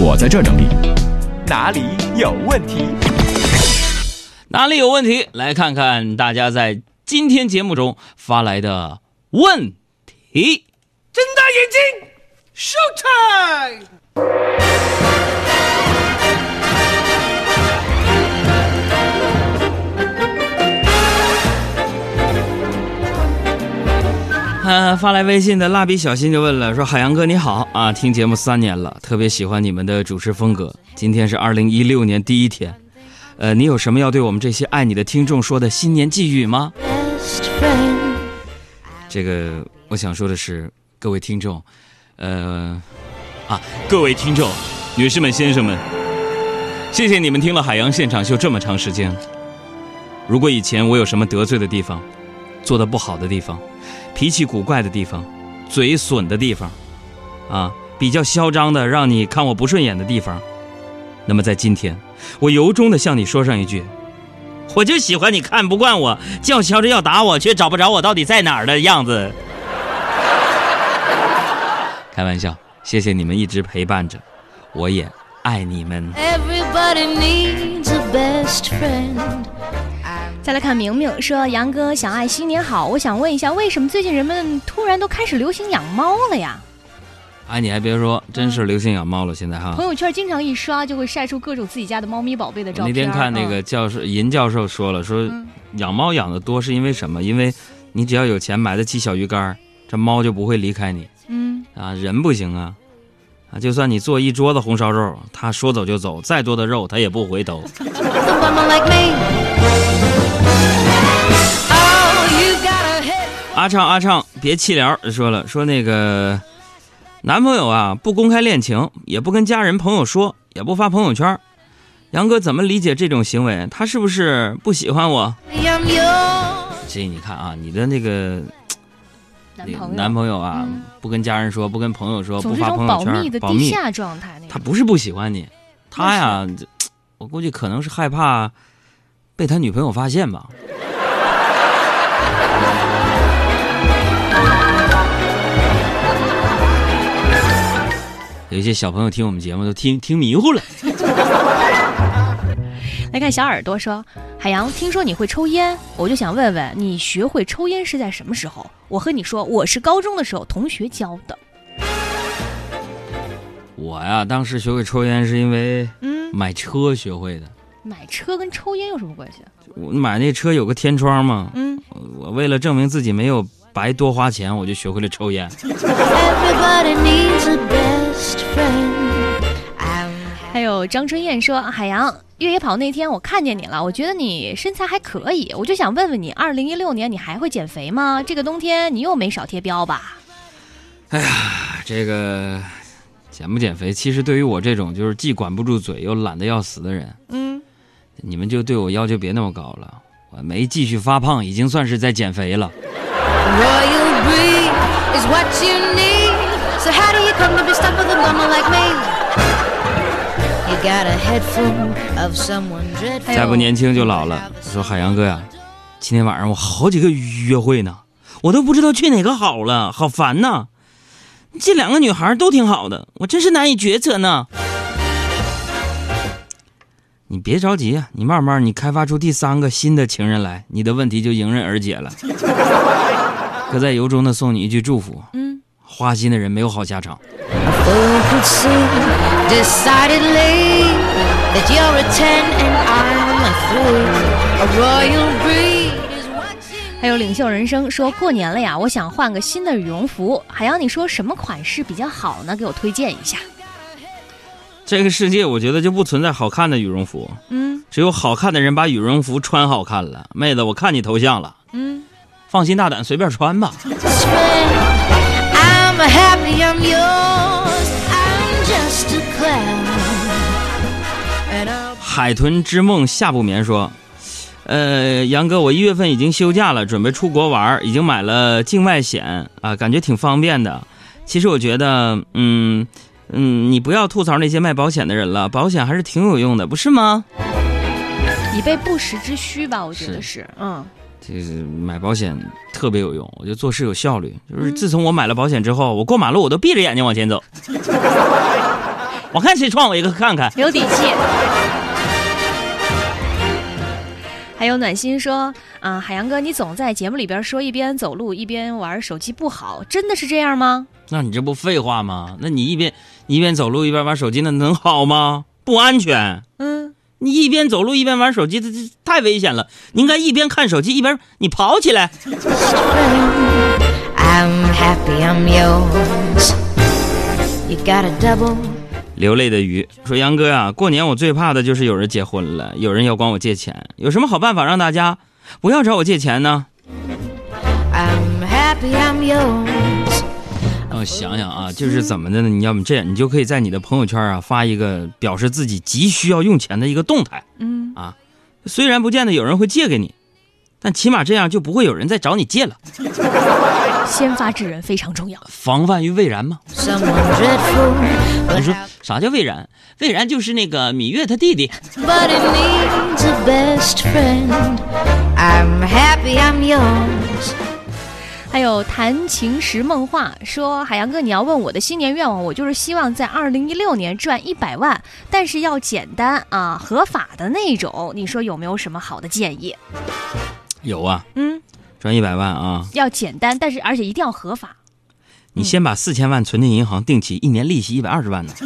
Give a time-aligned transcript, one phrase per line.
[0.00, 0.68] 我在这整理。
[1.46, 1.82] 哪里
[2.16, 2.86] 有问题？
[4.48, 5.28] 哪里有问题？
[5.32, 9.00] 来看看大家在今天节目中发来的
[9.30, 9.72] 问
[10.32, 10.66] 题。
[11.12, 11.80] 睁大眼睛
[12.54, 12.76] ，show
[13.74, 15.27] time！
[24.68, 30.70] 呃，发来微信的蜡笔小新就问了，说：“海洋哥你好啊，听节目三年了，特别喜欢你们的主持风格。
[30.94, 32.78] 今天是二零一六年第一天，
[33.38, 36.70] 呃，你有什么要对我们这些爱你的听众说的新年寄语吗？”
[39.08, 41.64] 这个我想说的是，各位听众，
[42.16, 42.78] 呃，
[43.48, 44.50] 啊，各位听众，
[44.96, 45.78] 女士们、先生们，
[46.92, 49.10] 谢谢你们听了海洋现场秀这么长时间。
[50.26, 52.02] 如果以前我有什么得罪的地方，
[52.62, 53.58] 做的不好的地方，
[54.18, 55.24] 脾气古怪的地方，
[55.70, 56.68] 嘴损的地方，
[57.48, 60.42] 啊，比较嚣张的让你看我不顺眼的地方，
[61.24, 61.96] 那么在今天，
[62.40, 63.84] 我由衷的向你说上一句：
[64.74, 69.30] 我就喜欢你看不惯我，叫嚣着要打我，却找不着我到底在哪儿的样子。
[72.12, 74.18] 开玩笑，谢谢你们一直陪伴着，
[74.72, 75.08] 我也
[75.42, 76.12] 爱你们。
[76.14, 79.44] Everybody needs a best friend.
[80.48, 86.58] 再来看明明说：“杨哥，小爱新年好，我想问一下，为什么最近人们突然都开始流行养猫了呀？
[87.48, 89.84] 哎，你还别说，真是流行养猫了，现在哈朋。
[89.84, 92.98] 友圈经常一刷就会晒出各种自己家的猫咪宝贝的照片那。
[92.98, 97.22] 天看那个嗯教授银教授说了，说嗯养猫养的多是因为什么？
[97.22, 97.52] 因为
[97.92, 99.54] 你只要有钱买得起小鱼干，
[99.86, 101.92] 这猫就不会离开你嗯，啊。
[101.92, 102.72] 人不行啊，
[103.52, 107.62] 啊，就算你做一桌子红烧肉，它说走就走，再多的肉它也不回头。
[113.54, 116.40] 阿畅阿畅，别气聊，说了说那个
[117.22, 121.38] 男朋友啊，不公开恋情，也不跟家人朋友说，也不发朋友圈。
[122.12, 123.66] 杨哥怎么理解这种行为？
[123.68, 125.34] 他是不是不喜欢我.
[126.88, 128.40] 这你看啊，你的那个
[129.56, 133.40] 男朋友男朋友啊，嗯不跟家人说，不跟朋友说，不发朋友圈，保密的。
[133.40, 134.40] 地下状态。
[134.48, 135.46] 他不是不喜欢你，
[135.90, 136.46] 他呀，
[137.18, 138.50] 我估计可能是害怕
[139.38, 140.48] 被他女朋友发现吧。
[148.50, 150.60] 有一些小朋友听我们节目都听听迷糊了。
[153.12, 154.04] 来看小耳朵说
[154.40, 158.68] ：“海洋，听说你会抽烟，我就想问问你学会抽烟是在什么时候？
[158.88, 161.38] 我和你说，我是高中的时候同学教的。
[163.76, 167.46] 我呀，当时学会抽烟是因为嗯，买车学会的。
[167.88, 169.38] 买车跟抽烟有什么关系？
[169.74, 171.80] 我买那车有个天窗嘛，嗯，
[172.18, 175.48] 我为了证明自己没有白多花钱，我就学会了抽烟。
[175.48, 179.42] Everybody needs a best friend.
[179.78, 180.10] I'm
[180.52, 188.22] 还有张春燕说：“海洋越野跑那天我看见你了，我觉得你身材还可以，我就想问问你，二零一六年你还会减肥吗？
[188.22, 190.18] 这个冬天你又没少贴膘吧？
[191.10, 192.60] 哎呀这个
[193.30, 197.47] 减不减肥，其实对于我这种就是既管不住嘴又懒得要死的人，嗯，
[198.22, 199.94] 你们就对我要求别那么高了，
[200.30, 202.70] 我没继续发胖，已经算是在减肥了。
[213.26, 214.50] 再不年轻就老了。
[214.54, 215.40] 我说海洋哥呀，
[216.00, 217.98] 今天晚上我好几个约会呢，
[218.42, 220.66] 我都不知道去哪个好了，好烦呐！
[221.60, 224.46] 这两个女孩都挺好的，我真是难以抉择呢。
[227.30, 232.10] 你别着急啊，你慢慢，你开发出第三个新的情人来，你的问题就迎刃而解了。
[233.70, 237.18] 哥在由衷的送你一句祝福：嗯，花心的人没有好下场。
[247.00, 250.42] 还有领袖人生说过年了呀，我想换个新的羽绒服。
[250.46, 252.56] 海洋，你说什么款式比较好呢？
[252.56, 253.36] 给我推荐一下。
[254.88, 260.30] 这个世界，我觉得就不存在好看的羽绒服，嗯只有好看的人把羽绒服穿好看了。
[260.34, 262.04] 妹子，我看你头像了，嗯，
[262.48, 263.70] 放心大胆随便穿吧。
[263.84, 263.92] I'm
[265.98, 267.90] happy, I'm yours.
[268.08, 269.84] I'm just a clown.
[272.00, 273.92] 海豚之梦夏不眠说
[274.64, 280.80] ：“呃，杨哥，我一月份已经休假了，准备出国玩，已经买了境外险啊，感觉挺方便的。
[281.26, 282.86] 其实我觉得，嗯
[283.30, 287.24] 嗯，你不要吐槽那些卖保险的人了，保险还是挺有用的，不是吗？
[288.56, 290.46] 以备不时之需吧，我觉得是是。
[290.58, 290.84] 嗯，
[291.20, 292.36] 就是买保险
[292.72, 294.34] 特别有用，我觉得做事有效率。
[294.50, 297.42] 就是自从我买了保险之后，我过马路我都闭着眼睛往前走。
[299.30, 300.50] 我看谁撞我一个看看。
[300.56, 301.12] 有底气。
[304.58, 310.88] 还有暖心说，啊、海洋哥，你总在节目里边说一边走路一边玩手机不好，真的是这样吗？
[311.10, 312.36] 那你这不废话吗？
[312.40, 312.92] 那你一边
[313.28, 315.44] 你一边走路一边玩手机，那能好吗？
[315.62, 316.42] 不安全。
[316.58, 319.68] 嗯，你一边走路一边玩手机，这这太危险了。
[319.92, 322.10] 你应该一边看手机一边你跑起来。
[324.16, 326.52] I'm happy I'm yours.
[327.68, 328.77] You got a double.
[329.18, 335.18] 流泪的鱼说：“杨哥呀、过年我最怕的就是有人结婚了，有人要管我借钱，有什么好办法让大家
[335.60, 336.66] 不要找我借钱呢？”
[337.92, 340.22] I'm happy I'm yours.
[340.88, 342.48] 让我想想啊，就是怎么的呢？
[342.48, 347.42] 你要么这样，你就可以在你的朋友圈啊发一个表示自己急需要用钱的一个动态。
[347.58, 348.16] 嗯啊，
[348.66, 350.14] 虽然不见得有人会借给你，
[350.80, 352.76] 但起码这样就不会有人再找你借了，
[354.08, 355.38] 先发制人非常重要。
[355.48, 356.58] 防范于未然嘛。
[358.56, 359.68] 你说啥叫未然？
[360.00, 361.70] 未然就是那个芈月他弟弟。
[361.96, 364.78] but it needs a best friend.
[365.36, 367.52] I'm happy I'm yours.
[368.50, 375.00] 还有谈情时梦话说，海洋哥，你要问我的新年愿望，我就是希望在二零一六年赚一百万，
[375.30, 378.12] 但是要简单啊，合法的那种。
[378.14, 379.76] 你说有没有什么好的建议？
[380.82, 381.60] 有啊，嗯，
[382.00, 384.76] 赚一百万啊，要简单，但是而且一定要合法。
[385.54, 388.52] 你先把四千万存进银行，定期一年利息一百二十万呢。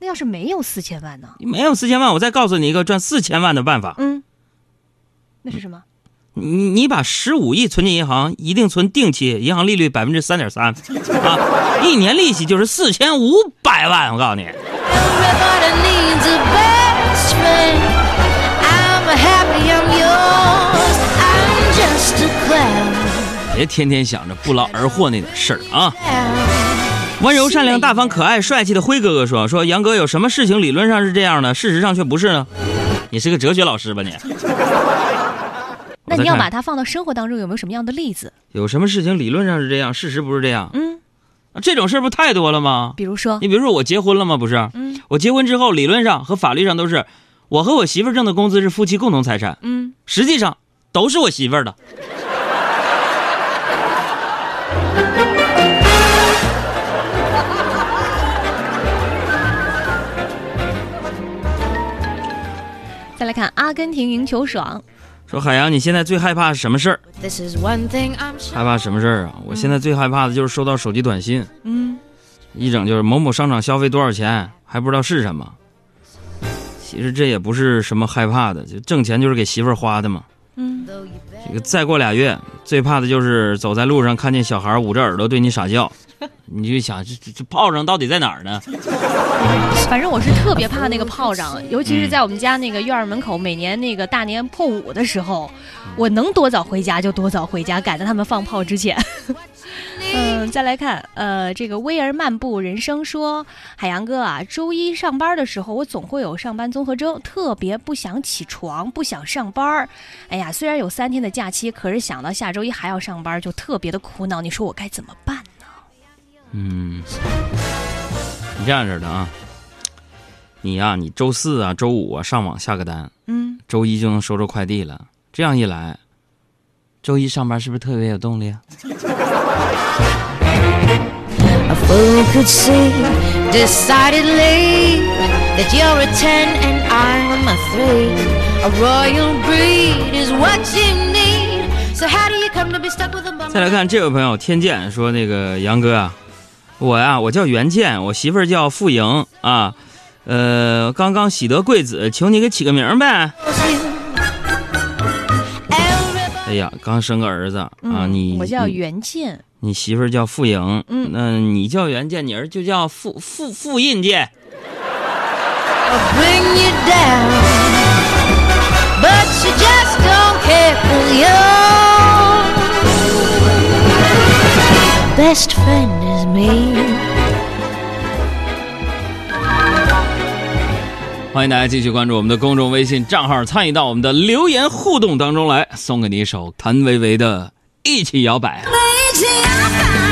[0.00, 1.28] 那要是没有四千万呢？
[1.38, 3.94] 你没有四千万，我再告诉你一个赚四千万的办法。
[3.98, 4.22] 嗯，
[5.42, 5.82] 那是什么？
[6.34, 10.74] 你你把十五亿存进银行，一定存定期，银行利率百分之三点三，啊，
[11.82, 13.32] 一年利息就是四千五
[13.62, 14.12] 百万。
[14.12, 14.46] 我告诉你，
[23.58, 25.92] 别天天想着不劳而获那点事儿啊。
[27.22, 32.46] 温柔、善良、大方、可爱、帅气的辉哥哥说：“说杨哥有什么事情理论上是这样的，事实上却不是呢？
[33.10, 34.14] 你是个哲学老师吧你？
[36.06, 38.32] 那你要把它放到生活当中，有没有什么样的例子？
[38.52, 40.70] 有什么事情理论上是这样，事实不是这样？
[40.74, 41.00] 嗯，
[41.52, 42.92] 啊这种事儿不太多了吗？
[42.96, 44.36] 比如说，你比如说我结婚了吗？
[44.36, 47.06] 不是，嗯我结婚之后，理论上和法律上都是
[47.48, 50.58] 我和我媳妇儿挣的工资是夫妻共同财产，嗯，实际上
[50.92, 51.74] 都是我媳妇儿的。
[63.18, 64.80] 再来看阿根廷赢球爽，
[65.26, 67.00] 说海洋，你现在最害怕是什么事儿.
[68.54, 69.34] 害怕什么事儿啊？
[69.44, 71.98] 我现在最害怕的就是收到手机短信，嗯，
[72.54, 75.52] 一整就是某某商场消费多少钱，还不知道是什么。
[76.80, 80.22] 其实这也不是什么害怕的，就挣钱就是给媳妇儿花的嘛。
[80.54, 80.86] 嗯
[81.48, 85.90] 这个再过俩月，最怕的就是走在路上看见小孩捂着耳朵对你傻笑，
[86.50, 88.60] 你就想这这这炮仗到底在哪儿呢？
[89.88, 95.50] 反正我是特别怕那个炮仗，尤其是在我们家那个院儿门口，每年那个大年破五的时候，
[95.96, 98.96] 我能多早回家就多早回家，赶在他们放炮之前。
[100.14, 103.46] 嗯，再来看，呃，这个威尔漫步人生说，
[103.76, 109.88] 海洋哥啊，周一上班的时候，我总会有上班综合征，特别不想起床，不想上班。
[110.28, 114.40] 哎呀，虽然有三天的假期，可是想到下周一还要上班，就特别的苦恼。
[114.40, 115.47] 你说我该怎么办呢？
[116.52, 117.02] 嗯，
[118.58, 119.28] 你这样式的啊，
[120.62, 125.06] 你呀、你周四啊、周五啊上网下个单，嗯，周一就能收着快递了。
[125.32, 125.98] 这样一来，
[127.02, 128.60] 周一上班是不是特别有动力啊
[131.68, 132.92] ？A fool could see
[133.52, 135.02] decidedly
[135.56, 138.38] that you're a 10 and I'm a 3.
[138.60, 141.68] A royal breed is what you need.
[141.94, 143.50] So how do you come to be stuck with a bum?
[143.50, 146.14] 再来看这位朋友天健说：“那个杨哥啊，
[146.78, 149.74] 我呀、我叫袁健，我媳妇儿叫付莹啊，
[150.24, 153.32] 呃，刚刚喜得贵子，求你给起个名儿呗。
[156.46, 159.44] 哎呀，刚生个儿子啊，你嗯我叫袁健。
[159.60, 164.30] 你媳妇儿叫付莹，嗯那你叫袁健，你儿就叫付付付印健。
[165.90, 167.26] will bring you down.
[169.02, 171.42] But you just don't care for your
[175.16, 175.97] best friend
[176.38, 176.78] me.
[181.32, 187.52] 欢迎大家继续关注我们的公众微信账号，参与到我们的留言互动当中来，送给你一首谭维维的
[187.90, 188.64] 《一起摇摆》。
[188.68, 190.07] 一起摇摆